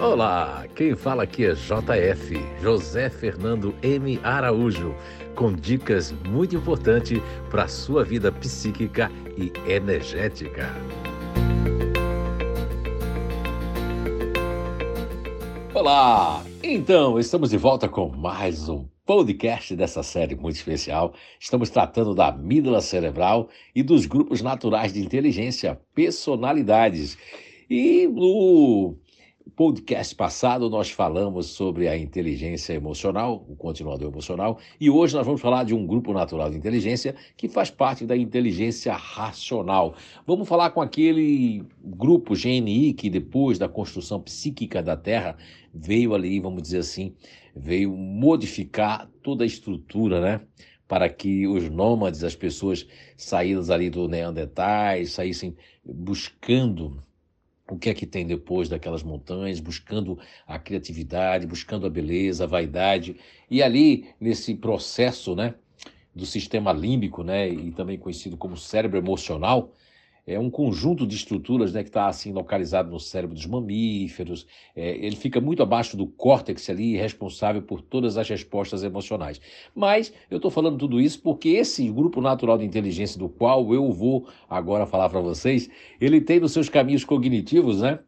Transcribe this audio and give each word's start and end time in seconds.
Olá, 0.00 0.64
quem 0.76 0.94
fala 0.94 1.24
aqui 1.24 1.44
é 1.44 1.54
JF, 1.54 2.36
José 2.62 3.10
Fernando 3.10 3.74
M. 3.82 4.20
Araújo, 4.22 4.94
com 5.34 5.52
dicas 5.52 6.12
muito 6.24 6.54
importantes 6.54 7.20
para 7.50 7.64
a 7.64 7.68
sua 7.68 8.04
vida 8.04 8.30
psíquica 8.30 9.10
e 9.36 9.52
energética. 9.68 10.72
Olá! 15.74 16.44
Então, 16.62 17.18
estamos 17.18 17.50
de 17.50 17.56
volta 17.56 17.88
com 17.88 18.08
mais 18.08 18.68
um 18.68 18.86
podcast 19.04 19.74
dessa 19.74 20.04
série 20.04 20.36
muito 20.36 20.54
especial. 20.54 21.12
Estamos 21.40 21.70
tratando 21.70 22.14
da 22.14 22.28
amígdala 22.28 22.80
cerebral 22.80 23.48
e 23.74 23.82
dos 23.82 24.06
grupos 24.06 24.42
naturais 24.42 24.92
de 24.92 25.00
inteligência, 25.04 25.80
personalidades. 25.92 27.18
E 27.68 28.06
no 28.06 28.96
podcast 29.54 30.14
passado 30.14 30.68
nós 30.68 30.90
falamos 30.90 31.46
sobre 31.46 31.88
a 31.88 31.96
inteligência 31.96 32.74
emocional, 32.74 33.44
o 33.48 33.56
continuador 33.56 34.10
emocional, 34.10 34.58
e 34.80 34.90
hoje 34.90 35.14
nós 35.14 35.24
vamos 35.24 35.40
falar 35.40 35.64
de 35.64 35.74
um 35.74 35.86
grupo 35.86 36.12
natural 36.12 36.50
de 36.50 36.56
inteligência 36.56 37.14
que 37.36 37.48
faz 37.48 37.70
parte 37.70 38.04
da 38.04 38.16
inteligência 38.16 38.92
racional. 38.94 39.94
Vamos 40.26 40.48
falar 40.48 40.70
com 40.70 40.80
aquele 40.80 41.64
grupo 41.82 42.34
GNI 42.34 42.92
que 42.92 43.08
depois 43.08 43.58
da 43.58 43.68
construção 43.68 44.20
psíquica 44.20 44.82
da 44.82 44.96
Terra 44.96 45.36
veio 45.72 46.14
ali, 46.14 46.40
vamos 46.40 46.62
dizer 46.62 46.78
assim, 46.78 47.14
veio 47.54 47.90
modificar 47.96 49.10
toda 49.22 49.44
a 49.44 49.46
estrutura, 49.46 50.20
né? 50.20 50.40
Para 50.86 51.08
que 51.08 51.46
os 51.46 51.68
nômades, 51.68 52.24
as 52.24 52.34
pessoas 52.34 52.86
saídas 53.16 53.68
ali 53.70 53.90
do 53.90 54.08
Neandertais, 54.08 55.12
saíssem 55.12 55.54
buscando 55.84 57.02
o 57.70 57.78
que 57.78 57.90
é 57.90 57.94
que 57.94 58.06
tem 58.06 58.26
depois 58.26 58.68
daquelas 58.68 59.02
montanhas, 59.02 59.60
buscando 59.60 60.18
a 60.46 60.58
criatividade, 60.58 61.46
buscando 61.46 61.86
a 61.86 61.90
beleza, 61.90 62.44
a 62.44 62.46
vaidade. 62.46 63.16
E 63.50 63.62
ali, 63.62 64.08
nesse 64.20 64.54
processo 64.54 65.34
né, 65.34 65.54
do 66.14 66.24
sistema 66.24 66.72
límbico, 66.72 67.22
né, 67.22 67.48
e 67.48 67.70
também 67.70 67.98
conhecido 67.98 68.36
como 68.36 68.56
cérebro 68.56 68.98
emocional, 68.98 69.74
é 70.28 70.38
um 70.38 70.50
conjunto 70.50 71.06
de 71.06 71.16
estruturas 71.16 71.72
né, 71.72 71.82
que 71.82 71.88
está 71.88 72.06
assim 72.06 72.32
localizado 72.32 72.90
no 72.90 73.00
cérebro 73.00 73.34
dos 73.34 73.46
mamíferos. 73.46 74.46
É, 74.76 74.90
ele 74.98 75.16
fica 75.16 75.40
muito 75.40 75.62
abaixo 75.62 75.96
do 75.96 76.06
córtex 76.06 76.68
ali, 76.68 76.96
responsável 76.96 77.62
por 77.62 77.80
todas 77.80 78.18
as 78.18 78.28
respostas 78.28 78.84
emocionais. 78.84 79.40
Mas 79.74 80.12
eu 80.30 80.36
estou 80.36 80.50
falando 80.50 80.76
tudo 80.76 81.00
isso 81.00 81.22
porque 81.22 81.48
esse 81.48 81.88
grupo 81.88 82.20
natural 82.20 82.58
de 82.58 82.66
inteligência 82.66 83.18
do 83.18 83.28
qual 83.28 83.72
eu 83.72 83.90
vou 83.90 84.28
agora 84.50 84.84
falar 84.84 85.08
para 85.08 85.20
vocês, 85.20 85.70
ele 85.98 86.20
tem 86.20 86.38
nos 86.38 86.52
seus 86.52 86.68
caminhos 86.68 87.04
cognitivos, 87.04 87.80
né? 87.80 87.98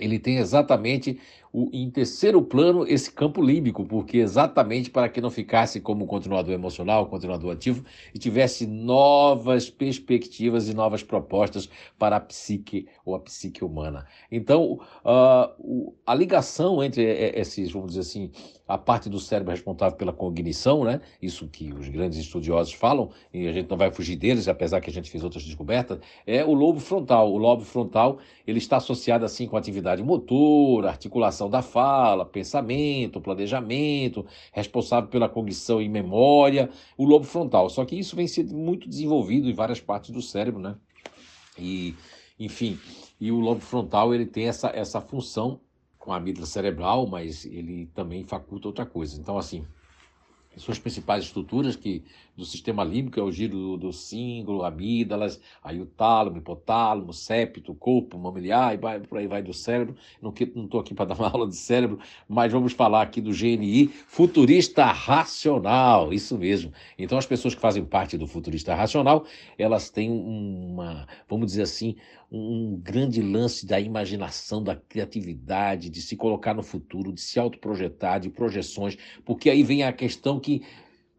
Ele 0.00 0.18
tem 0.18 0.38
exatamente 0.38 1.18
o, 1.52 1.68
em 1.72 1.90
terceiro 1.90 2.40
plano 2.42 2.86
esse 2.86 3.10
campo 3.10 3.42
límbico, 3.42 3.84
porque 3.84 4.18
exatamente 4.18 4.90
para 4.90 5.08
que 5.08 5.20
não 5.20 5.30
ficasse 5.30 5.80
como 5.80 6.06
continuador 6.06 6.54
emocional, 6.54 7.06
continuador 7.06 7.52
ativo, 7.52 7.84
e 8.14 8.18
tivesse 8.18 8.66
novas 8.66 9.68
perspectivas 9.68 10.68
e 10.68 10.74
novas 10.74 11.02
propostas 11.02 11.68
para 11.98 12.16
a 12.16 12.20
psique 12.20 12.86
ou 13.04 13.14
a 13.14 13.20
psique 13.20 13.64
humana. 13.64 14.06
Então, 14.30 14.80
uh, 15.04 15.92
a 16.06 16.14
ligação 16.14 16.82
entre 16.82 17.02
esses, 17.02 17.72
vamos 17.72 17.88
dizer 17.88 18.00
assim, 18.00 18.30
a 18.70 18.78
parte 18.78 19.08
do 19.08 19.18
cérebro 19.18 19.50
responsável 19.50 19.96
pela 19.96 20.12
cognição, 20.12 20.84
né? 20.84 21.00
Isso 21.20 21.48
que 21.48 21.72
os 21.72 21.88
grandes 21.88 22.18
estudiosos 22.20 22.72
falam, 22.72 23.10
e 23.34 23.48
a 23.48 23.52
gente 23.52 23.68
não 23.68 23.76
vai 23.76 23.90
fugir 23.90 24.14
deles, 24.14 24.46
apesar 24.46 24.80
que 24.80 24.88
a 24.88 24.92
gente 24.92 25.10
fez 25.10 25.24
outras 25.24 25.42
descobertas, 25.42 25.98
é 26.24 26.44
o 26.44 26.54
lobo 26.54 26.78
frontal. 26.78 27.32
O 27.32 27.36
lobo 27.36 27.64
frontal, 27.64 28.18
ele 28.46 28.58
está 28.58 28.76
associado 28.76 29.24
assim 29.24 29.48
com 29.48 29.56
atividade 29.56 29.89
motor, 29.98 30.86
articulação 30.86 31.50
da 31.50 31.62
fala, 31.62 32.24
pensamento, 32.24 33.20
planejamento, 33.20 34.24
responsável 34.52 35.08
pela 35.08 35.28
cognição 35.28 35.80
e 35.80 35.88
memória, 35.88 36.70
o 36.96 37.04
lobo 37.04 37.24
frontal. 37.24 37.68
Só 37.68 37.84
que 37.84 37.96
isso 37.96 38.14
vem 38.14 38.26
sendo 38.26 38.54
muito 38.54 38.88
desenvolvido 38.88 39.48
em 39.48 39.54
várias 39.54 39.80
partes 39.80 40.10
do 40.10 40.22
cérebro, 40.22 40.60
né? 40.60 40.76
E, 41.58 41.94
enfim, 42.38 42.78
e 43.20 43.30
o 43.30 43.40
lobo 43.40 43.60
frontal 43.60 44.14
ele 44.14 44.26
tem 44.26 44.46
essa, 44.48 44.68
essa 44.68 45.00
função 45.00 45.60
com 45.98 46.12
a 46.12 46.16
amígdala 46.16 46.46
cerebral, 46.46 47.06
mas 47.06 47.44
ele 47.44 47.86
também 47.94 48.24
faculta 48.24 48.68
outra 48.68 48.86
coisa. 48.86 49.20
Então, 49.20 49.36
assim, 49.36 49.64
suas 50.56 50.78
principais 50.78 51.24
estruturas 51.24 51.76
que 51.76 52.02
do 52.36 52.44
sistema 52.44 52.82
límbico 52.82 53.20
é 53.20 53.22
o 53.22 53.30
giro 53.30 53.52
do, 53.52 53.76
do 53.76 53.92
símbolo, 53.92 54.64
amígdalas, 54.64 55.40
aí 55.62 55.80
o 55.80 55.86
tálamo, 55.86 56.38
hipotálamo, 56.38 57.12
septo, 57.12 57.74
corpo 57.74 58.18
mamiliar, 58.18 58.74
e 58.74 58.78
vai, 58.78 58.98
por 58.98 59.18
aí 59.18 59.26
vai 59.26 59.42
do 59.42 59.52
cérebro. 59.52 59.94
Não 60.20 60.32
estou 60.32 60.80
aqui 60.80 60.94
para 60.94 61.04
dar 61.14 61.14
uma 61.16 61.28
aula 61.28 61.46
de 61.46 61.56
cérebro, 61.56 61.98
mas 62.28 62.50
vamos 62.50 62.72
falar 62.72 63.02
aqui 63.02 63.20
do 63.20 63.30
GNI, 63.30 63.88
futurista 63.88 64.86
racional, 64.86 66.12
isso 66.12 66.36
mesmo. 66.38 66.72
Então 66.98 67.18
as 67.18 67.26
pessoas 67.26 67.54
que 67.54 67.60
fazem 67.60 67.84
parte 67.84 68.16
do 68.16 68.26
futurista 68.26 68.74
racional, 68.74 69.26
elas 69.58 69.90
têm 69.90 70.10
uma, 70.10 71.06
vamos 71.28 71.46
dizer 71.46 71.62
assim, 71.62 71.96
um 72.32 72.80
grande 72.80 73.20
lance 73.20 73.66
da 73.66 73.80
imaginação, 73.80 74.62
da 74.62 74.76
criatividade, 74.76 75.90
de 75.90 76.00
se 76.00 76.16
colocar 76.16 76.54
no 76.54 76.62
futuro, 76.62 77.12
de 77.12 77.20
se 77.20 77.40
autoprojetar, 77.40 78.20
de 78.20 78.30
projeções, 78.30 78.96
porque 79.24 79.50
aí 79.50 79.64
vem 79.64 79.82
a 79.82 79.92
questão 79.92 80.38
que 80.40 80.62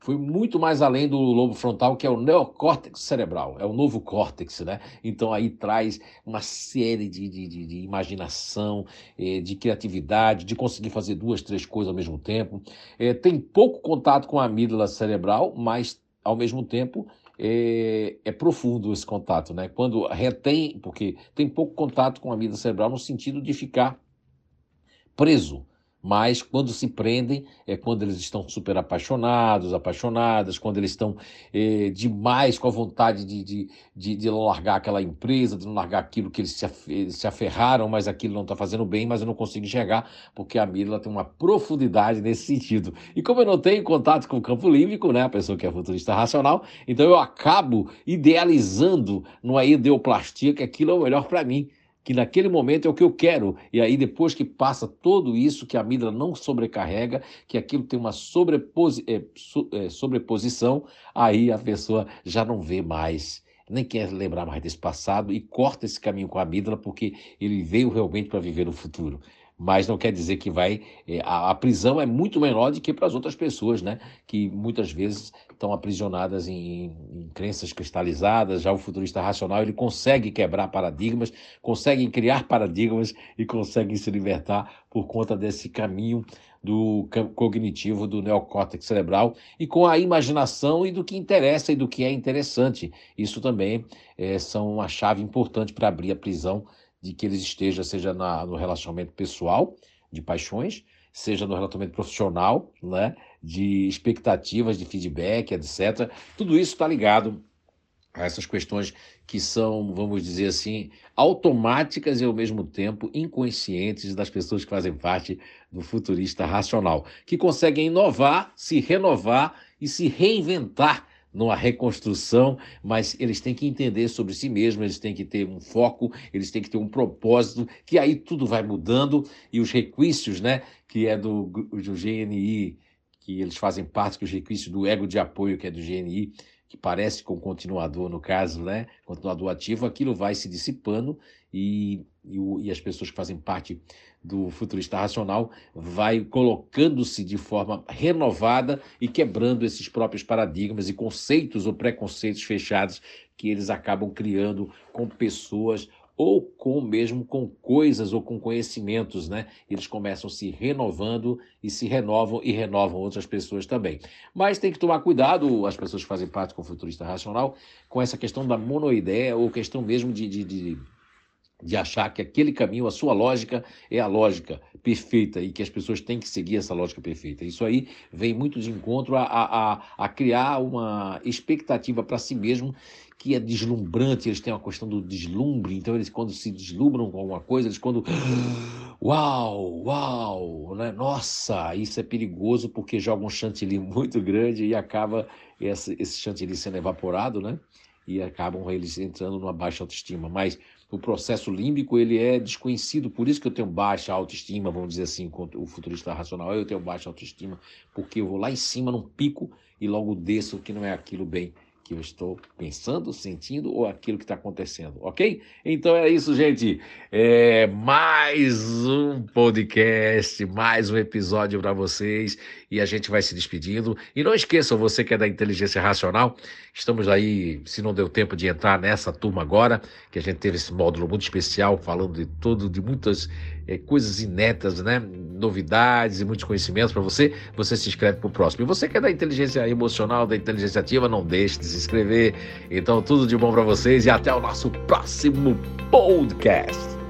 foi 0.02 0.18
muito 0.18 0.60
mais 0.60 0.82
além 0.82 1.08
do 1.08 1.18
lobo 1.18 1.54
frontal, 1.54 1.96
que 1.96 2.08
é 2.08 2.10
o 2.10 2.20
neocórtex 2.20 3.00
cerebral, 3.02 3.58
é 3.60 3.66
o 3.66 3.72
novo 3.72 4.02
córtex, 4.02 4.62
né? 4.62 4.80
Então 5.04 5.32
aí 5.32 5.52
traz 5.52 6.00
uma 6.26 6.42
série 6.42 7.08
de, 7.08 7.30
de, 7.30 7.48
de, 7.48 7.78
imaginação, 7.82 8.86
eh, 9.18 9.42
de 9.42 9.56
criatividade, 9.56 10.44
de 10.44 10.56
conseguir 10.56 10.90
fazer 10.90 11.14
duas, 11.16 11.44
três 11.44 11.68
coisas 11.68 11.90
ao 11.90 11.96
mesmo 11.96 12.18
tempo. 12.18 12.64
Eh, 12.98 13.14
tem 13.14 13.40
pouco 13.40 13.80
contato 13.80 14.28
com 14.28 14.40
a 14.40 14.46
amígdala 14.46 14.88
cerebral, 14.88 15.54
mas 15.56 16.02
ao 16.24 16.36
mesmo 16.36 16.64
tempo 16.64 17.08
é, 17.38 18.18
é, 18.26 18.32
profundo 18.32 18.92
esse 18.92 19.06
contato, 19.06 19.54
né? 19.54 19.70
Quando 19.70 20.08
retém, 20.08 20.80
porque 20.80 21.16
tem 21.36 21.48
pouco 21.48 21.76
contato 21.76 22.20
com 22.20 22.34
a 22.34 22.36
vida 22.36 22.56
cerebral 22.56 22.90
no 22.90 22.98
sentido 22.98 23.40
de 23.40 23.54
ficar 23.54 24.00
preso 25.16 25.66
mas 26.02 26.42
quando 26.42 26.72
se 26.72 26.88
prendem 26.88 27.46
é 27.68 27.78
quando 27.78 28.04
eles 28.04 28.18
estão 28.18 28.48
super 28.50 28.78
apaixonados, 28.78 29.74
apaixonadas, 29.74 30.58
quando 30.58 30.78
eles 30.78 30.92
estão 30.92 31.16
é, 31.54 31.90
demais 31.90 32.58
com 32.58 32.68
a 32.68 32.72
vontade 32.72 33.24
de, 33.24 33.44
de, 33.44 33.70
de, 33.96 34.16
de, 34.16 34.30
largar 34.30 34.76
aquela 34.76 35.02
empresa, 35.02 35.58
de 35.58 35.66
não 35.66 35.74
largar 35.74 36.00
aquilo 36.00 36.32
que 36.32 36.42
eles 36.42 36.52
se, 36.52 37.12
se 37.12 37.28
aferraram, 37.28 37.88
mas 37.88 38.08
aquilo 38.08 38.34
não 38.34 38.42
está 38.42 38.56
fazendo 38.56 38.86
bem, 38.86 39.06
mas 39.06 39.22
eu 39.22 39.28
não 39.28 39.36
consigo 39.36 39.66
enxergar, 39.66 40.10
porque 40.34 40.58
a 40.58 40.66
Mila 40.66 41.00
tem 41.00 41.12
uma 41.12 41.26
profundidade 41.26 42.22
nesse 42.22 42.46
sentido. 42.46 42.94
E 43.16 43.22
como 43.22 43.42
eu 43.42 43.46
não 43.46 43.58
tenho 43.58 43.84
contato 43.84 44.28
com 44.28 44.38
o 44.38 44.42
campo 44.42 44.70
límbico, 44.70 45.12
né, 45.12 45.24
a 45.24 45.30
pessoa 45.30 45.58
que 45.58 45.68
é 45.68 45.72
futurista 45.72 46.14
racional, 46.14 46.64
então 46.88 47.06
eu 47.06 47.16
acabo 47.16 47.90
idealizando 48.06 49.24
numa 49.44 49.64
ideoplastia 49.64 50.54
que 50.54 50.64
aquilo 50.64 50.92
é 50.92 50.94
o 50.94 51.04
melhor 51.04 51.28
para 51.28 51.44
mim 51.44 51.70
que 52.04 52.14
naquele 52.14 52.50
momento 52.50 52.88
é 52.88 52.92
o 52.92 52.94
que 52.94 53.04
eu 53.04 53.12
quero. 53.12 53.56
E 53.72 53.80
aí, 53.80 53.96
depois 53.96 54.34
que 54.34 54.44
passa 54.44 54.88
tudo 54.88 55.36
isso, 55.36 55.66
que 55.66 55.78
a 55.78 55.82
amígdala 55.82 56.12
não 56.12 56.34
sobrecarrega, 56.36 57.22
que 57.48 57.58
aquilo 57.58 57.84
tem 57.84 58.00
uma 58.00 58.12
sobreposi 58.12 59.04
é, 59.08 59.22
so, 59.36 59.68
é, 59.72 59.90
sobreposição, 59.90 60.86
aí 61.14 61.52
a 61.52 61.58
pessoa 61.58 62.08
já 62.26 62.44
não 62.44 62.62
vê 62.62 62.82
mais, 62.82 63.44
nem 63.70 63.84
quer 63.84 64.12
lembrar 64.12 64.46
mais 64.46 64.62
desse 64.62 64.78
passado 64.78 65.32
e 65.32 65.40
corta 65.40 65.86
esse 65.86 66.00
caminho 66.00 66.28
com 66.28 66.40
a 66.40 66.44
amígdala, 66.44 66.78
porque 66.78 67.14
ele 67.40 67.62
veio 67.62 67.90
realmente 67.90 68.30
para 68.30 68.40
viver 68.40 68.66
no 68.66 68.72
futuro 68.72 69.20
mas 69.64 69.88
não 69.88 69.96
quer 69.96 70.12
dizer 70.12 70.38
que 70.38 70.50
vai. 70.50 70.82
É, 71.08 71.22
a, 71.24 71.52
a, 71.52 71.56
prisão 71.56 72.02
é 72.02 72.06
muito 72.06 72.42
menor 72.42 72.72
do 72.72 72.82
que 72.82 72.92
para 72.92 73.06
as 73.06 73.14
outras 73.14 73.36
pessoas, 73.36 73.80
né? 73.80 74.00
Que 74.26 74.50
muitas 74.50 74.92
vezes 74.92 75.32
estão 75.52 75.72
aprisionadas 75.72 76.48
em, 76.48 76.86
em, 77.14 77.30
crenças 77.32 77.72
cristalizadas. 77.72 78.64
Já 78.64 78.74
o 78.74 78.78
futurista 78.80 79.22
racional 79.22 79.62
ele 79.62 79.72
consegue 79.72 80.32
quebrar 80.32 80.70
paradigmas, 80.70 81.32
consegue 81.62 82.08
criar 82.08 82.48
paradigmas 82.48 83.14
e 83.38 83.46
consegue 83.46 83.96
se 83.98 84.10
libertar 84.10 84.84
por 84.90 85.06
conta 85.06 85.38
desse 85.38 85.70
caminho 85.70 86.26
do 86.64 87.08
cognitivo 87.36 88.08
do 88.08 88.22
neocórtex 88.22 88.86
cerebral 88.86 89.36
e 89.60 89.68
com 89.68 89.86
a 89.86 89.98
imaginação 89.98 90.86
e 90.86 90.92
do 90.92 91.04
que 91.04 91.16
interessa 91.16 91.72
e 91.72 91.76
do 91.76 91.88
que 91.88 92.04
é 92.04 92.12
interessante. 92.12 92.92
Isso 93.16 93.40
também 93.40 93.86
é, 94.18 94.40
são 94.40 94.74
uma 94.74 94.88
chave 94.88 95.22
importante 95.22 95.72
para 95.72 95.88
abrir 95.88 96.12
a 96.12 96.16
prisão 96.16 96.66
de 97.02 97.14
que 97.14 97.26
eles 97.26 97.42
estejam, 97.42 97.84
seja 97.84 98.14
na, 98.14 98.46
no 98.46 98.56
relacionamento 98.56 99.12
pessoal, 99.14 99.76
de 100.12 100.22
paixões, 100.22 100.84
seja 101.12 101.48
no 101.48 101.56
relacionamento 101.56 101.94
profissional, 101.94 102.72
né, 102.82 103.16
de 103.42 103.88
expectativas, 103.88 104.78
de 104.78 104.86
feedback, 104.86 105.52
etc. 105.54 106.12
Tudo 106.38 106.58
isso 106.58 106.74
está 106.74 106.88
ligado 106.88 107.44
a 108.14 108.26
essas 108.26 108.46
questões 108.46 108.94
que 109.26 109.40
são, 109.40 109.94
vamos 109.94 110.24
dizer 110.24 110.48
assim, 110.48 110.92
automáticas 111.16 112.20
e 112.20 112.26
ao 112.26 112.34
mesmo 112.34 112.66
tempo 112.66 113.10
inconscientes 113.14 114.14
das 114.14 114.30
pessoas 114.30 114.66
que 114.66 114.70
fazem 114.70 114.94
parte 114.94 115.40
do 115.72 115.82
futurista 115.82 116.46
racional, 116.46 117.06
que 117.26 117.38
conseguem 117.38 117.88
inovar, 117.88 118.52
se 118.56 118.82
renovar 118.82 119.56
e 119.80 119.88
se 119.88 120.08
reinventar 120.08 121.08
numa 121.34 121.56
reconstrução, 121.56 122.58
mas 122.84 123.16
eles 123.20 123.40
têm 123.40 123.54
que 123.54 123.66
entender 123.66 124.08
sobre 124.08 124.34
si 124.34 124.50
mesmos, 124.50 124.84
eles 124.84 125.00
têm 125.00 125.14
que 125.14 125.24
ter 125.24 125.48
um 125.48 125.60
foco, 125.60 126.12
eles 126.34 126.52
têm 126.52 126.62
que 126.62 126.70
ter 126.70 126.78
um 126.78 126.88
propósito, 126.88 127.68
que 127.86 127.98
aí 127.98 128.16
tudo 128.16 128.46
vai 128.46 128.62
mudando 128.64 129.26
e 129.52 129.60
os 129.60 129.72
requisitos, 129.72 130.42
né, 130.42 130.62
que 130.88 131.08
é 131.08 131.18
do, 131.18 131.46
do 131.46 131.94
GNI, 131.94 132.78
que 133.20 133.40
eles 133.40 133.56
fazem 133.56 133.86
parte, 133.86 134.18
que 134.18 134.26
os 134.26 134.32
requisitos 134.32 134.74
do 134.74 134.86
ego 134.86 135.08
de 135.08 135.20
apoio, 135.20 135.58
que 135.58 135.68
é 135.68 135.72
do 135.72 135.80
GNI, 135.80 136.34
que 136.72 136.78
parece 136.78 137.22
com 137.22 137.38
continuador 137.38 138.08
no 138.08 138.18
caso, 138.18 138.64
né, 138.64 138.88
continuador 139.06 139.50
ativo, 139.50 139.86
aquilo 139.86 140.16
vai 140.16 140.34
se 140.34 140.48
dissipando 140.48 141.20
e, 141.54 142.06
e, 142.24 142.38
e 142.62 142.72
as 142.72 142.80
pessoas 142.80 143.10
que 143.10 143.16
fazem 143.18 143.36
parte 143.36 143.82
do 144.24 144.50
futurista 144.50 144.98
racional 144.98 145.52
vai 145.76 146.22
colocando-se 146.24 147.26
de 147.26 147.38
forma 147.38 147.84
renovada 147.90 148.82
e 149.02 149.10
quebrando 149.10 149.66
esses 149.66 149.90
próprios 149.90 150.24
paradigmas 150.24 150.88
e 150.88 150.94
conceitos 150.94 151.68
ou 151.68 151.74
preconceitos 151.74 152.42
fechados 152.42 153.02
que 153.36 153.50
eles 153.50 153.70
acabam 153.70 154.10
criando 154.10 154.74
com 154.94 155.10
pessoas 155.10 155.90
ou 156.16 156.42
com 156.42 156.82
mesmo 156.82 157.26
com 157.26 157.48
coisas 157.48 158.14
ou 158.14 158.22
com 158.22 158.40
conhecimentos, 158.40 159.28
né? 159.30 159.48
Eles 159.70 159.88
começam 159.88 160.30
se 160.30 160.50
renovando 160.50 161.40
e 161.64 161.70
se 161.70 161.88
renovam 161.88 162.42
e 162.44 162.52
renovam 162.52 163.00
outras 163.00 163.26
pessoas 163.26 163.66
também. 163.66 164.00
Mas 164.34 164.60
tem 164.60 164.72
que 164.72 164.80
tomar 164.80 165.00
cuidado, 165.00 165.66
as 165.66 165.76
pessoas 165.76 166.04
que 166.04 166.08
fazem 166.08 166.28
parte 166.28 166.56
do 166.56 166.64
futurista 166.64 167.06
racional, 167.06 167.56
com 167.90 168.02
essa 168.02 168.18
questão 168.18 168.48
da 168.48 168.58
monoideia 168.58 169.36
ou 169.36 169.50
questão 169.50 169.82
mesmo 169.82 170.12
de, 170.14 170.28
de, 170.28 170.44
de 170.44 170.78
de 171.62 171.76
achar 171.78 172.10
que 172.14 172.22
aquele 172.22 172.52
caminho, 172.52 172.88
a 172.88 172.92
sua 172.92 173.14
lógica, 173.14 173.64
é 173.90 174.00
a 174.00 174.08
lógica 174.08 174.62
perfeita 174.82 175.40
e 175.42 175.52
que 175.52 175.62
as 175.62 175.70
pessoas 175.70 176.02
têm 176.02 176.20
que 176.20 176.28
seguir 176.28 176.58
essa 176.58 176.74
lógica 176.74 177.02
perfeita. 177.02 177.46
Isso 177.46 177.64
aí 177.64 177.88
vem 178.12 178.34
muito 178.34 178.60
de 178.60 178.72
encontro 178.72 179.16
a, 179.16 179.24
a, 179.24 179.84
a 179.98 180.10
criar 180.10 180.60
uma 180.60 181.22
expectativa 181.24 182.04
para 182.04 182.18
si 182.18 182.36
mesmo 182.36 182.74
que 183.22 183.36
é 183.36 183.40
deslumbrante, 183.40 184.28
eles 184.28 184.40
têm 184.40 184.52
uma 184.52 184.60
questão 184.60 184.90
do 184.90 185.00
deslumbre, 185.00 185.78
então 185.78 185.94
eles 185.94 186.10
quando 186.10 186.32
se 186.32 186.50
deslumbram 186.50 187.12
com 187.12 187.20
alguma 187.20 187.40
coisa, 187.40 187.68
eles 187.68 187.78
quando 187.78 188.04
uau, 189.00 189.84
uau, 189.84 190.76
né? 190.76 190.92
nossa, 190.92 191.76
isso 191.76 192.00
é 192.00 192.04
perigoso 192.04 192.68
porque 192.68 193.00
joga 193.00 193.24
um 193.24 193.30
chantilly 193.30 193.78
muito 193.80 194.20
grande 194.20 194.66
e 194.66 194.74
acaba 194.74 195.28
esse, 195.60 195.96
esse 196.00 196.18
chantilly 196.18 196.56
sendo 196.56 196.78
evaporado, 196.78 197.40
né? 197.40 197.60
E 198.08 198.24
acabam 198.24 198.68
eles 198.72 198.98
entrando 198.98 199.38
numa 199.38 199.54
baixa 199.54 199.84
autoestima, 199.84 200.28
mas 200.28 200.58
o 200.92 201.00
processo 201.00 201.50
límbico 201.50 201.98
ele 201.98 202.18
é 202.18 202.38
desconhecido, 202.38 203.10
por 203.10 203.30
isso 203.30 203.40
que 203.40 203.48
eu 203.48 203.52
tenho 203.52 203.68
baixa 203.68 204.12
autoestima, 204.12 204.70
vamos 204.70 204.90
dizer 204.90 205.04
assim, 205.04 205.32
o 205.56 205.66
futurista 205.66 206.14
racional, 206.14 206.54
eu 206.54 206.66
tenho 206.66 206.82
baixa 206.82 207.10
autoestima, 207.10 207.60
porque 207.94 208.20
eu 208.20 208.28
vou 208.28 208.38
lá 208.38 208.52
em 208.52 208.58
cima 208.58 208.92
num 208.92 209.02
pico 209.02 209.50
e 209.80 209.88
logo 209.88 210.14
desço 210.14 210.60
que 210.60 210.74
não 210.74 210.84
é 210.84 210.92
aquilo 210.92 211.26
bem 211.26 211.54
que 211.92 211.94
eu 211.94 212.00
estou 212.00 212.40
pensando, 212.58 213.12
sentindo 213.12 213.74
ou 213.74 213.86
aquilo 213.86 214.18
que 214.18 214.24
está 214.24 214.36
acontecendo, 214.36 214.96
ok? 215.02 215.42
Então 215.66 215.94
é 215.94 216.08
isso, 216.08 216.34
gente. 216.34 216.80
É 217.12 217.68
mais 217.68 218.86
um 218.88 219.22
podcast, 219.24 220.46
mais 220.46 220.90
um 220.90 220.98
episódio 220.98 221.60
para 221.60 221.74
vocês 221.74 222.38
e 222.72 222.80
a 222.80 222.86
gente 222.86 223.12
vai 223.12 223.22
se 223.22 223.36
despedindo. 223.36 223.98
E 224.16 224.24
não 224.24 224.34
esqueçam, 224.34 224.78
você 224.78 225.04
que 225.04 225.14
é 225.14 225.18
da 225.18 225.28
inteligência 225.28 225.82
racional, 225.82 226.38
estamos 226.74 227.10
aí, 227.10 227.62
se 227.66 227.82
não 227.82 227.94
deu 227.94 228.08
tempo 228.08 228.38
de 228.38 228.48
entrar 228.48 228.80
nessa 228.80 229.12
turma 229.12 229.42
agora, 229.42 229.82
que 230.10 230.18
a 230.18 230.22
gente 230.22 230.38
teve 230.38 230.56
esse 230.56 230.74
módulo 230.74 231.10
muito 231.10 231.24
especial, 231.24 231.78
falando 231.78 232.14
de 232.14 232.26
tudo, 232.40 232.70
de 232.70 232.82
muitas 232.82 233.28
é, 233.68 233.78
coisas 233.78 234.22
inéditas, 234.22 234.82
né? 234.82 235.00
Novidades 235.00 236.22
e 236.22 236.26
muitos 236.26 236.46
conhecimentos 236.46 236.94
para 236.94 237.02
você, 237.02 237.34
você 237.56 237.76
se 237.76 237.90
inscreve 237.90 238.20
para 238.20 238.28
o 238.28 238.32
próximo. 238.32 238.64
E 238.64 238.68
você 238.68 238.88
que 238.88 238.98
é 238.98 239.02
da 239.02 239.12
inteligência 239.12 239.68
emocional, 239.68 240.26
da 240.26 240.36
inteligência 240.36 240.80
ativa, 240.80 241.10
não 241.10 241.26
deixe 241.26 241.60
de 241.60 241.66
se 241.66 241.81
inscrever. 241.82 242.34
Então, 242.70 243.02
tudo 243.02 243.28
de 243.28 243.36
bom 243.36 243.52
para 243.52 243.64
vocês 243.64 244.06
e 244.06 244.10
até 244.10 244.34
o 244.34 244.40
nosso 244.40 244.70
próximo 244.88 245.58
podcast. 245.90 247.01